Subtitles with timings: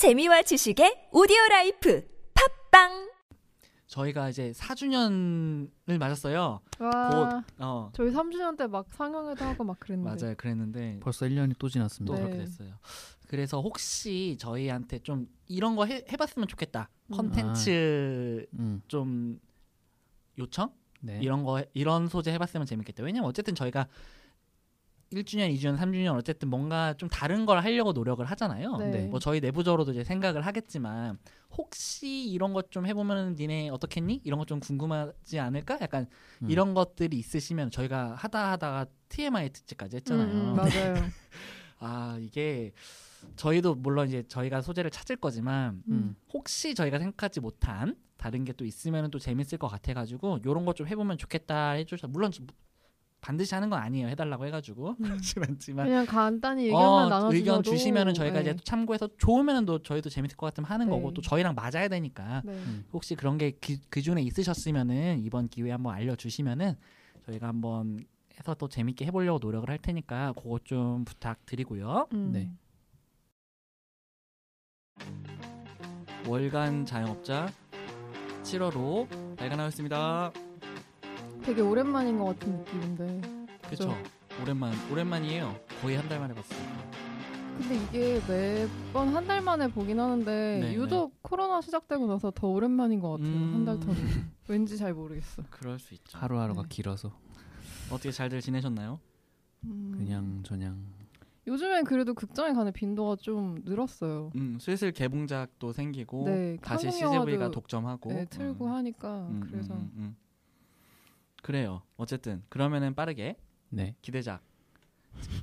[0.00, 2.02] 재미와 지식의 audio life
[2.70, 3.10] 팟빵
[3.86, 6.60] 저희가 이제 4주년을 맞았어요.
[6.78, 10.24] 와, 곧 어, 저희 3주년 때 막 상영회도 하고 막 그랬는데.
[10.24, 10.34] 맞아요.
[10.38, 12.14] 그랬는데 벌써 1년이 또또 지났습니다.
[12.16, 12.22] 네.
[12.22, 12.78] 그렇게 됐어요.
[13.28, 16.88] 그래서 혹시 저희한테 좀 이런 거 해, 해봤으면 좋겠다.
[17.08, 17.16] 음.
[17.16, 19.38] 컨텐츠 음, 좀
[20.38, 20.72] 요청
[21.02, 21.18] 네.
[21.20, 23.02] 이런 거 이런 소재 해봤으면 재밌겠다.
[23.02, 23.86] 왜냐면 어쨌든 저희가
[25.12, 28.76] 1주년, 2주년, 3주년 어쨌든 뭔가 좀 다른 걸 하려고 노력을 하잖아요.
[28.76, 28.90] 네.
[28.90, 29.06] 네.
[29.08, 31.18] 뭐 저희 내부적으로도 이제 생각을 하겠지만
[31.58, 34.20] 혹시 이런 것 좀 해보면 니네 어떻겠니?
[34.24, 35.78] 이런 것 좀 궁금하지 않을까?
[35.80, 36.06] 약간
[36.42, 36.50] 음.
[36.50, 40.26] 이런 것들이 있으시면 저희가 하다 하다가 TMI 특집까지 했잖아요.
[40.28, 40.94] 음, 음, 맞아요.
[41.80, 42.72] 아 이게
[43.36, 46.14] 저희도 물론 이제 저희가 소재를 찾을 거지만 음.
[46.32, 51.18] 혹시 저희가 생각하지 못한 다른 게 또 있으면 또 재밌을 것 같아가지고 이런 거좀 해보면
[51.18, 52.06] 좋겠다 해주셔.
[52.08, 52.30] 물론
[53.20, 54.08] 반드시 하는 건 아니에요.
[54.08, 55.04] 해달라고 해가지고 음.
[55.04, 55.56] 그렇지만
[55.86, 58.40] 그냥 간단히 의견만 어, 나눠주셔도 의견 주시면은 저희가 네.
[58.42, 60.90] 이제 또 참고해서 좋으면은 또 저희도 재밌을 것 같으면 하는 네.
[60.90, 62.52] 거고 또 저희랑 맞아야 되니까 네.
[62.52, 62.84] 음.
[62.92, 66.76] 혹시 그런 게그 중에 있으셨으면은 이번 기회에 한번 알려주시면은
[67.26, 68.04] 저희가 한번
[68.38, 72.08] 해서 또 재밌게 해보려고 노력을 할 테니까 그거 좀 부탁드리고요.
[72.14, 72.30] 음.
[72.32, 72.50] 네.
[76.26, 77.50] 월간 자영업자
[78.42, 80.49] 7월호 발간하였습니다.
[81.44, 83.20] 되게 오랜만인 것 같은 느낌인데.
[83.64, 83.94] 그렇죠.
[84.42, 85.54] 오랜만 오랜만이에요.
[85.80, 86.58] 거의 한 달 만에 봤어요.
[87.58, 93.00] 근데 이게 매번 한 달 만에 보긴 하는데 네, 유독 코로나 시작되고 나서 더 오랜만인
[93.00, 93.32] 것 같아요.
[93.32, 93.52] 음.
[93.54, 94.30] 한달 터는.
[94.48, 95.42] 왠지 잘 모르겠어.
[95.50, 96.18] 그럴 수 있죠.
[96.18, 96.68] 하루하루가 네.
[96.68, 97.12] 길어서
[97.90, 98.98] 어떻게 잘들 지내셨나요?
[99.64, 99.92] 음.
[99.96, 100.78] 그냥 저냥
[101.46, 104.30] 요즘엔 그래도 극장에 가는 빈도가 좀 늘었어요.
[104.36, 109.78] 음, 슬슬 개봉작도 생기고 네, 다시 CGV가 독점하고 네, 틀고 음, 하니까 음, 그래서 음,
[109.78, 110.16] 음, 음.
[111.42, 111.82] 그래요.
[111.96, 113.36] 어쨌든 그러면은 빠르게
[113.70, 113.94] 네.
[114.02, 114.42] 기대작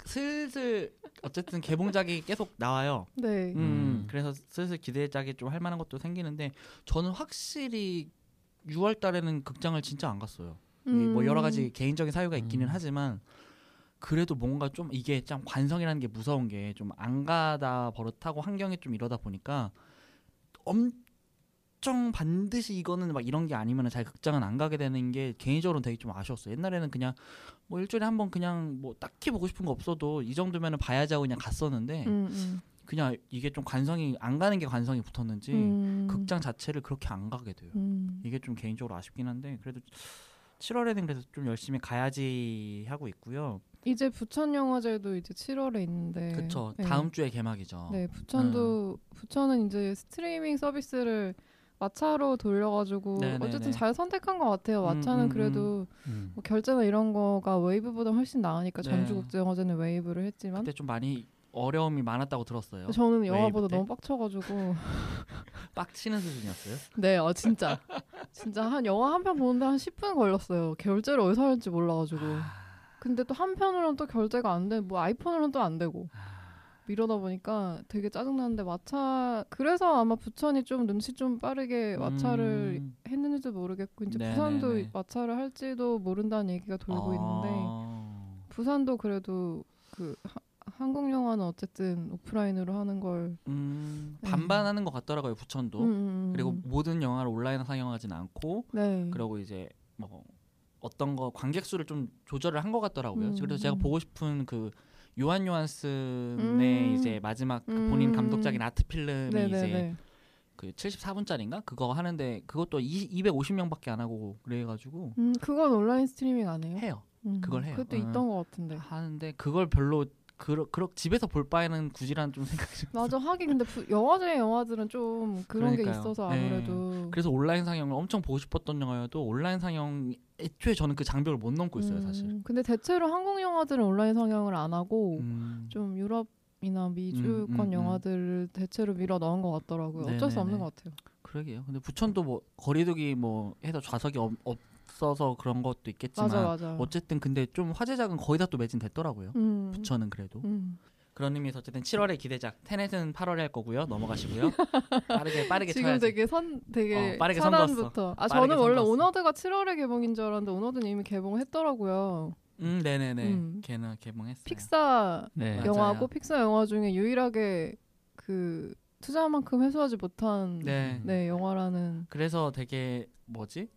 [0.05, 3.07] 슬슬 어쨌든 개봉작이 계속 나와요.
[3.15, 3.51] 네.
[3.53, 4.07] 음, 음.
[4.09, 6.51] 그래서 슬슬 기대작이 좀 할 만한 것도 생기는데
[6.85, 8.09] 저는 확실히
[8.67, 10.57] 6월 달에는 극장을 진짜 안 갔어요.
[10.85, 12.69] 이뭐 여러 가지 개인적인 사유가 있기는 음.
[12.71, 13.19] 하지만
[13.99, 18.93] 그래도 뭔가 좀 이게 참 관성이라는 게 무서운 게 좀 안 가다 버릇하고 환경이 좀
[18.95, 19.71] 이러다 보니까
[20.65, 20.91] 엄
[21.80, 25.95] 청 반드시 이거는 막 이런 게 아니면 잘 극장은 안 가게 되는 게 개인적으로는 되게
[25.98, 26.54] 좀 아쉬웠어요.
[26.54, 27.14] 옛날에는 그냥
[27.67, 31.21] 뭐 일주일에 한 번 그냥 뭐 딱히 보고 싶은 거 없어도 이 정도면은 봐야지 하고
[31.23, 32.61] 그냥 갔었는데 음, 음.
[32.86, 36.08] 그냥 이게 좀 관성이 안 가는 게 관성이 붙었는지 음.
[36.10, 37.71] 극장 자체를 그렇게 안 가게 돼요.
[37.76, 38.21] 음.
[38.23, 39.80] 이게 좀 개인적으로 아쉽긴 한데 그래도
[40.60, 43.61] 7월에는 그래서 좀 열심히 가야지 하고 있고요.
[43.86, 46.32] 이제 부천 영화제도 이제 7월에 있는데.
[46.77, 46.83] 네.
[46.86, 47.89] 다음 주에 개막이죠.
[47.92, 51.36] 네, 부천도 부천은 이제 스트리밍 서비스를
[51.80, 53.45] 왓챠로 돌려가지고 네네네.
[53.45, 54.82] 어쨌든 잘 선택한 것 같아요.
[54.82, 56.32] 음, 왓챠는 음, 그래도 음.
[56.33, 58.89] 뭐 결제나 이런 거가 웨이브보다 훨씬 나으니까 네.
[58.89, 62.89] 전주국제영화제는 웨이브를 했지만 그때 좀 많이 어려움이 많았다고 들었어요.
[62.92, 63.76] 저는 웨이브 영화보다 때?
[63.77, 64.76] 너무 빡쳐가지고
[65.76, 66.76] 빡치는 수준이었어요.
[66.98, 67.80] 네, 어 진짜
[68.32, 70.76] 진짜 한 영화 한 편 보는데 한 10분 걸렸어요.
[70.76, 72.20] 결제를 어디서 할지 몰라가지고.
[72.99, 76.10] 근데 또 한편으로는 또 결제가 안 돼, 뭐 아이폰으로는 또 안 되고
[76.93, 82.95] 이러다 보니까 되게 짜증나는데 마차 그래서 아마 부천이 좀 눈치 좀 빠르게 마차를 음.
[83.08, 84.36] 했는지도 모르겠고 이제 네네네.
[84.36, 88.36] 부산도 마차를 할지도 모른다는 얘기가 돌고 있는데 아.
[88.49, 94.30] 부산도 그래도 그 하- 한국 영화는 어쨌든 오프라인으로 하는 걸 음, 네.
[94.30, 95.80] 반반하는 것 같더라고요 부천도.
[95.80, 96.61] 음, 음, 그리고 음.
[96.65, 99.08] 모든 영화를 온라인 상영하진 않고 네.
[99.11, 100.23] 그리고 이제 뭐
[100.80, 103.30] 어떤 거 관객 수를 좀 조절을 한 것 같더라고요.
[103.30, 103.80] 음, 그래서 제가 음.
[103.80, 104.69] 보고 싶은 그
[105.20, 106.95] 요한 요한슨의 음.
[106.95, 107.89] 이제 마지막 그 음.
[107.89, 109.95] 본인 감독작인 아트 필름이 이제 네네네.
[110.55, 116.78] 그 74분짜리인가 그거 하는데 그것도 250명밖에 안 하고 그래가지고 음, 그건 온라인 스트리밍 안 해요?
[116.78, 117.04] 해요.
[117.26, 117.76] 음, 그걸 해요.
[117.76, 118.10] 그것도 음.
[118.10, 118.76] 있던 것 같은데.
[118.76, 120.05] 하는데 그걸 별로
[120.38, 124.88] 그러, 그렇 집에서 볼 바에는 굳이란 좀 생각이 좀 맞아 하긴 근데 부, 영화제 영화들은
[124.89, 125.92] 좀 그런 게 그러니까요.
[125.99, 126.48] 있어서 네.
[126.48, 131.53] 아무래도 그래서 온라인 상영을 엄청 보고 싶었던 영화여도 온라인 상영 애초에 저는 그 장벽을 못
[131.53, 132.25] 넘고 있어요 사실.
[132.25, 135.65] 음, 근데 대체로 한국 영화들은 온라인 상영을 안 하고 음.
[135.69, 137.74] 좀 유럽이나 미주권 음, 음, 음.
[137.74, 140.03] 영화들을 대체로 밀어 넣은 것 같더라고요.
[140.06, 140.42] 어쩔 수 네네네.
[140.42, 140.94] 없는 것 같아요.
[141.24, 141.63] 그러게요.
[141.66, 146.75] 근데 부천도 뭐 거리두기 뭐 해서 좌석이 없, 없어서 그런 것도 있겠지만 맞아 맞아.
[146.78, 149.34] 어쨌든 근데 좀 화제작은 거의 다 또 매진됐더라고요.
[149.36, 150.78] 음, 부천은 그래도 음.
[151.18, 153.86] 그런 의미에서 어쨌든 7월에 기대작 테넷은 8월에 할 거고요.
[153.86, 154.52] 넘어가시고요.
[155.10, 156.06] 빠르게 빠르게 지금 쳐야지.
[156.06, 158.14] 되게 선 되게 어, 빠르게 차단부터.
[158.16, 158.80] 아 빠르게 저는 원래.
[158.80, 162.36] 오너드가 7월에 개봉인 줄 알았는데 오너드는 이미 개봉했더라고요.
[162.60, 163.34] 음, 네네네.
[163.34, 163.62] 음.
[163.64, 164.44] 걔는 개봉했어요.
[164.44, 165.56] 픽사 네.
[165.56, 165.66] 맞아요.
[165.66, 167.78] 영화고 픽사 영화 중에 유일하게
[168.16, 171.02] 그 투자한 만큼 회수하지 못한 네.
[171.04, 173.70] 네 영화라는 그래서 되게 뭐지?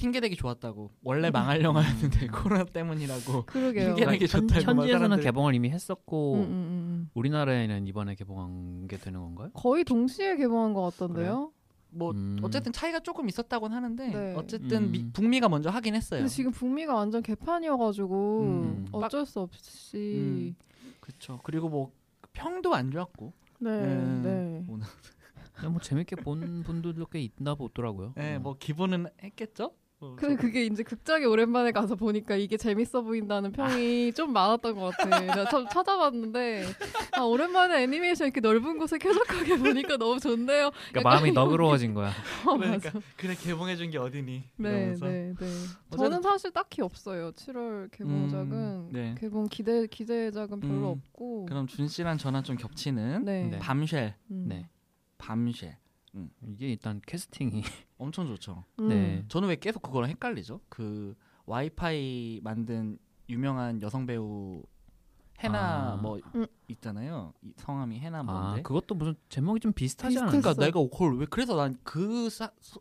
[0.00, 0.90] 핑계대기 좋았다고.
[1.04, 3.44] 원래 망할 영화였는데 코로나 때문이라고.
[3.44, 3.94] 그러게요.
[3.94, 7.10] 핑계대기 현, 좋다고 막 현지에서는 사람들이- 개봉을 이미 했었고 음, 음, 음, 음.
[7.14, 9.50] 우리나라에는 이번에 개봉한 게 되는 건가요?
[9.52, 11.52] 거의 동시에 개봉한 것 같던데요.
[11.90, 12.38] 뭐 음.
[12.42, 14.34] 어쨌든 차이가 조금 있었다고는 하는데 네.
[14.36, 15.10] 어쨌든 미- 음.
[15.12, 16.20] 북미가 먼저 하긴 했어요.
[16.20, 18.86] 근데 지금 북미가 완전 개판이어가지고 음.
[18.92, 20.54] 어쩔 수 없이
[21.00, 21.40] 그렇죠.
[21.42, 21.92] 그리고 뭐
[22.32, 23.32] 평도 안 좋았고.
[23.58, 24.20] 네, 음.
[24.24, 24.64] 네.
[24.72, 24.86] 오늘
[25.52, 28.14] 그냥 뭐 재밌게 본 분들도 꽤 있나 보더라고요.
[28.16, 28.38] 네, 어.
[28.38, 29.72] 뭐 기분은 했겠죠.
[30.00, 34.96] 뭐 근데 그게 이제 극장에 오랜만에 가서 보니까 이게 재밌어 보인다는 평이 좀 많았던 것
[34.96, 35.20] 같아.
[35.20, 36.64] 내가 참 찾아봤는데
[37.12, 40.70] 아 오랜만에 애니메이션 이렇게 넓은 곳에 쾌적하게 보니까 너무 좋네요.
[40.90, 42.08] 그러니까 마음이 너그러워진 거야.
[42.46, 43.06] 어, 그러니까 맞아.
[43.16, 44.44] 그래 개봉해 준 게 어디니?
[44.56, 44.94] 네.
[45.00, 45.50] 네, 네.
[45.96, 47.32] 저는 사실 딱히 없어요.
[47.32, 49.14] 7월 개봉작은 음, 네.
[49.18, 51.44] 개봉 기대 기대작은 별로 음, 없고.
[51.46, 53.48] 그럼 준 씨랑 저랑 좀 겹치는 네.
[53.50, 53.58] 네.
[53.58, 54.46] 밤쉘, 음.
[54.48, 54.68] 네.
[55.18, 55.76] 밤쉘
[56.42, 57.62] 이게 일단 캐스팅이
[57.98, 58.64] 엄청 좋죠.
[58.80, 58.88] 음.
[58.88, 59.24] 네.
[59.28, 60.60] 저는 왜 계속 그거랑 헷갈리죠?
[60.68, 61.14] 그
[61.46, 62.98] 와이파이 만든
[63.28, 64.62] 유명한 여성 배우
[65.42, 65.96] 해나 아.
[65.96, 66.46] 뭐 음.
[66.68, 67.32] 있잖아요.
[67.42, 68.62] 이 성함이 해나 아 뭔데?
[68.62, 70.22] 그것도 무슨 제목이 좀 비슷하지 비슷했어.
[70.24, 70.40] 않았어?
[70.40, 72.28] 그러니까 내가 그걸 왜 그래서 난 그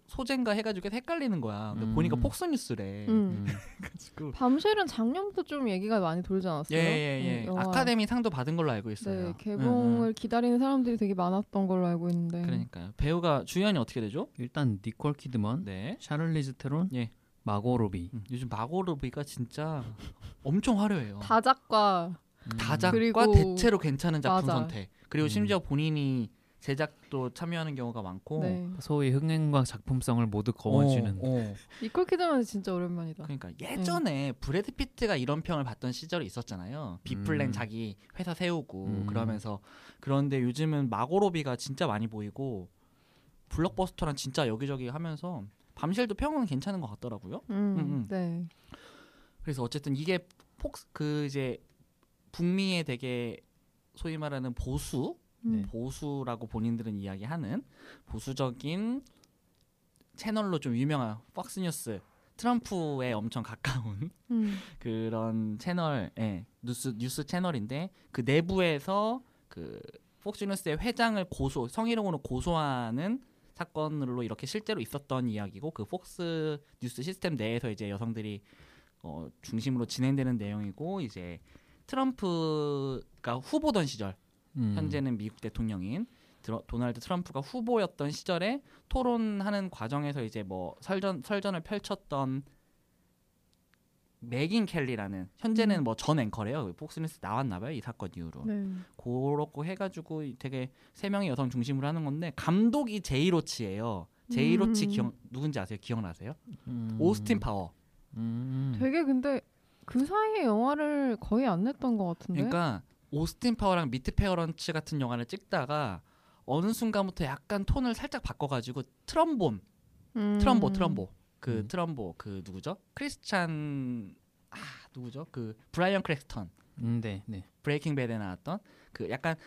[0.08, 1.72] 소재인가 해가지고 헷갈리는 거야.
[1.74, 1.96] 근데 음.
[1.96, 3.08] 보니까 폭스뉴스래.
[3.08, 3.10] 음.
[3.10, 3.46] 음.
[3.80, 6.78] 그래가지고 밤쉘은 작년부터 좀 얘기가 많이 돌지 않았어요?
[6.78, 7.42] 예예예.
[7.42, 7.62] 음, 영화.
[7.62, 9.16] 아카데미 상도 받은 걸로 알고 있어요.
[9.22, 10.14] 네, 응, 개봉을 응.
[10.14, 12.42] 기다리는 사람들이 되게 많았던 걸로 알고 있는데.
[12.42, 12.92] 그러니까요.
[12.98, 14.28] 배우가 주연이 어떻게 되죠?
[14.38, 15.98] 일단 니콜 키드먼, 네.
[16.02, 17.12] 샤를리즈 테론, 예.
[17.44, 18.12] 마고 로비.
[18.14, 19.84] 음, 요즘 마고로비가 진짜
[20.44, 21.20] 엄청 화려해요.
[21.20, 22.16] 다작과 음.
[22.58, 24.60] 다작과 그리고- 대체로 괜찮은 작품 맞아.
[24.60, 24.90] 선택.
[25.10, 25.30] 그리고 음.
[25.30, 26.30] 심지어 본인이
[26.60, 28.42] 제작도 참여하는 경우가 많고.
[28.44, 28.70] 네.
[28.80, 31.20] 소위 흥행과 작품성을 모두 거머쥐는.
[31.22, 31.54] 어, 어.
[31.82, 33.24] 니콜 키드만 진짜 오랜만이다.
[33.24, 37.00] 그러니까 예전에 브래드 피트가 이런 평을 받던 시절이 있었잖아요.
[37.06, 37.52] 비플랜 음.
[37.54, 39.06] 자기 회사 세우고 음.
[39.08, 39.62] 그러면서
[40.02, 42.68] 그런데 요즘은 마고로비가 진짜 많이 보이고
[43.50, 45.44] 블록버스터랑 진짜 여기저기 하면서
[45.76, 47.42] 밤쉘도 평은 괜찮은 것 같더라고요.
[47.52, 48.08] 음, 음, 음.
[48.10, 48.46] 네.
[49.42, 50.20] 그래서 어쨌든 이게
[50.58, 51.58] 폭스 그 이제
[52.32, 53.38] 북미의 되게
[53.96, 55.66] 소위 말하는 보수 음.
[55.70, 57.64] 보수라고 본인들은 이야기하는
[58.06, 59.04] 보수적인
[60.16, 62.02] 채널로 좀 유명한 폭스뉴스
[62.38, 64.58] 트럼프에 엄청 가까운 음.
[64.80, 69.82] 그런 채널, 예, 뉴스 뉴스 채널인데 그 내부에서 그
[70.22, 73.22] 폭스뉴스의 회장을 고소 성희롱으로 고소하는
[73.56, 78.42] 사건으로 이렇게 실제로 있었던 이야기고 그 폭스 뉴스 시스템 내에서 이제 여성들이
[79.02, 81.40] 어, 중심으로 진행되는 내용이고 이제
[81.90, 84.16] 트럼프가 후보던 시절
[84.58, 84.74] 음.
[84.76, 86.06] 현재는 미국 대통령인
[86.42, 92.44] 드러- 도널드 트럼프가 후보였던 시절에 토론하는 과정에서 이제 뭐 설전 설전을 펼쳤던
[94.22, 95.84] 맥인 켈리라는 현재는 음.
[95.86, 96.74] 뭐전 앵커래요.
[96.74, 97.72] 폭스뉴스 나왔나 봐요.
[97.72, 98.44] 이 사건 이후로.
[98.46, 98.68] 네.
[98.98, 104.08] 그렇고 해 가지고 되게 세 명의 여성 중심으로 하는 건데 감독이 제이 로치예요.
[104.30, 104.90] 제이 로치 음.
[104.90, 105.80] 기억 누군지 아세요?
[105.82, 106.34] 기억나세요?
[106.68, 106.98] 음.
[107.00, 107.74] 오스틴 파워.
[108.18, 108.76] 음.
[108.78, 109.42] 되게 근데
[109.90, 112.44] 그 사이에 영화를 거의 안 냈던 것 같은데.
[112.44, 116.02] 그러니까 오스틴 파워랑 미트 페어런츠 같은 영화를 찍다가
[116.46, 119.62] 어느 순간부터 약간 톤을 살짝 바꿔가지고 트럼보
[120.16, 120.38] 음.
[120.40, 121.10] 트럼보 트럼보
[121.40, 121.68] 그 음.
[121.68, 122.78] 트럼보 그 누구죠?
[122.94, 124.14] 크리스찬
[124.52, 124.58] 아
[124.96, 125.26] 누구죠?
[125.32, 126.50] 그 브라이언 크랜스턴
[126.82, 127.46] 음, 네, 네.
[127.64, 128.60] 브레이킹 배드에 나왔던
[128.94, 129.42] 그 약간 가-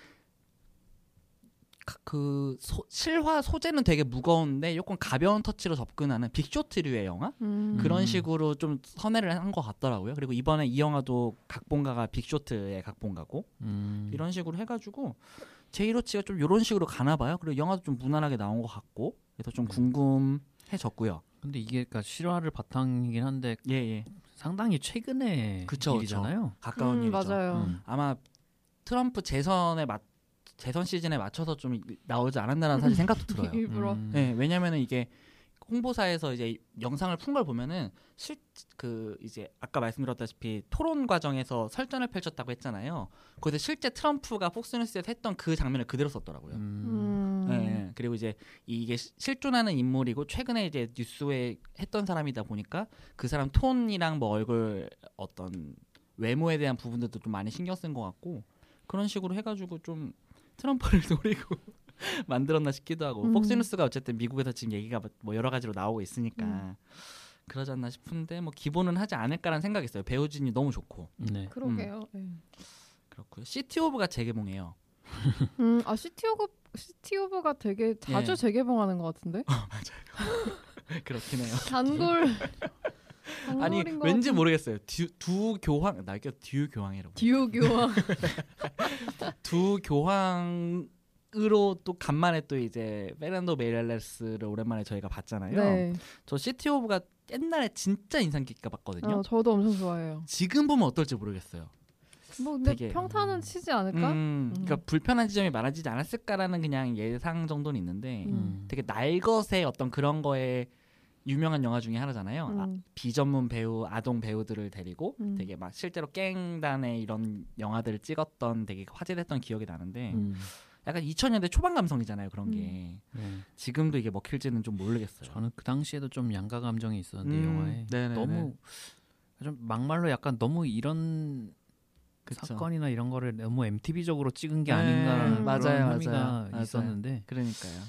[2.04, 7.78] 그 소- 실화 소재는 되게 무거운데 조금 가벼운 터치로 접근하는 빅쇼트류의 영화 음.
[7.80, 8.06] 그런 음.
[8.06, 10.14] 식으로 좀 선회를 한 것 같더라고요.
[10.14, 14.10] 그리고 이번에 이 영화도 각본가가 빅쇼트의 각본가고 음.
[14.12, 15.16] 이런 식으로 해가지고
[15.72, 17.36] 제이로치가 좀 이런 식으로 가나 봐요.
[17.40, 19.74] 그리고 영화도 좀 무난하게 나온 것 같고 그래서 좀 네.
[19.74, 21.22] 궁금해졌고요.
[21.40, 24.04] 근데 이게 그러니까 실화를 바탕이긴 한데 예 예.
[24.34, 26.52] 상당히 최근의 그쵸, 일이잖아요.
[26.60, 27.28] 가까운 음, 일이죠.
[27.28, 27.64] 맞아요.
[27.66, 27.80] 음.
[27.84, 28.14] 아마
[28.84, 30.00] 트럼프 재선에 맞
[30.62, 33.50] 재선 시즌에 맞춰서 좀 나오지 않았나라는 사실 생각도 들어요.
[33.52, 33.94] 일부러.
[33.94, 34.10] 음.
[34.12, 35.08] 네, 왜냐면은 이게
[35.68, 38.36] 홍보사에서 이제 영상을 푼 걸 보면은 실
[38.76, 43.08] 그 이제 아까 말씀드렸다시피 토론 과정에서 설전을 펼쳤다고 했잖아요.
[43.40, 46.54] 거기서 실제 트럼프가 폭스뉴스에서 했던 그 장면을 그대로 썼더라고요.
[46.56, 47.46] 음.
[47.46, 47.46] 음.
[47.48, 47.92] 네, 네.
[47.94, 48.34] 그리고 이제
[48.66, 54.90] 이게 시- 실존하는 인물이고 최근에 이제 뉴스에 했던 사람이다 보니까 그 사람 톤이랑 뭐 얼굴
[55.16, 55.74] 어떤
[56.18, 58.44] 외모에 대한 부분들도 좀 많이 신경 쓴 것 같고
[58.86, 60.12] 그런 식으로 해가지고 좀
[60.62, 61.56] 트럼프를 노리고
[62.26, 63.32] 만들었나 싶기도 하고 음.
[63.32, 66.76] 폭스뉴스가 어쨌든 미국에서 지금 얘기가 뭐 여러 가지로 나오고 있으니까 음.
[67.48, 70.04] 그러지 않나 싶은데 뭐 기본은 하지 않을까라는 생각이 있어요.
[70.04, 71.46] 배우진이 너무 좋고 네.
[71.46, 72.08] 그러게요.
[72.12, 72.28] 네.
[73.08, 73.44] 그렇고요.
[73.44, 74.74] 시티 오브가 재개봉해요.
[75.60, 78.36] 음, 아 시티 오브 시티 오브가 되게 자주 예.
[78.36, 79.42] 재개봉하는 것 같은데.
[81.04, 81.54] 그렇긴 해요.
[81.68, 82.26] 단골.
[83.60, 84.78] 아니 왠지 모르겠어요.
[84.86, 87.14] 듀, 두 교황 나 이게 듀 교황이라고.
[87.14, 87.92] 듀오 교황.
[89.42, 90.86] 두 교황으로
[91.84, 95.56] 또 간만에 또 이제 페르난도 메이렐레스를 오랜만에 저희가 봤잖아요.
[95.56, 95.92] 네.
[96.26, 97.00] 저 시티 오브 갓
[97.32, 99.16] 옛날에 진짜 인상 깊게 봤거든요.
[99.16, 100.22] 어, 저도 엄청 좋아해요.
[100.26, 101.68] 지금 보면 어떨지 모르겠어요.
[102.42, 104.10] 뭐 근데 되게- 평타는 치지 않을까?
[104.12, 104.82] 음, 그러니까 음.
[104.86, 108.64] 불편한 지점이 많아지지 않았을까라는 그냥 예상 정도는 있는데 음.
[108.68, 110.66] 되게 날것의 어떤 그런 거에
[111.26, 112.46] 유명한 영화 중에 하나잖아요.
[112.46, 112.82] 아, 음.
[112.94, 115.34] 비전문 배우, 아동 배우들을 데리고 음.
[115.36, 120.34] 되게 막 실제로 깽단의 이런 영화들을 찍었던 되게 화제됐던 기억이 나는데 음.
[120.86, 123.38] 약간 2000년대 초반 감성이잖아요 그런 게 네.
[123.54, 125.30] 지금도 이게 먹힐지는 좀 모르겠어요.
[125.30, 128.14] 저는 그 당시에도 좀 양가 감정이 있었는데 음, 영화에 네네네.
[128.14, 128.56] 너무
[129.42, 131.54] 좀 막말로 약간 너무 이런
[132.24, 132.46] 그쵸.
[132.46, 135.60] 사건이나 이런 거를 너무 MTV적으로 찍은 게 네, 아닌가라는 맞아요,
[135.98, 136.62] 그런 맞아요, 맞아요.
[136.62, 137.82] 있었는데 그러니까요.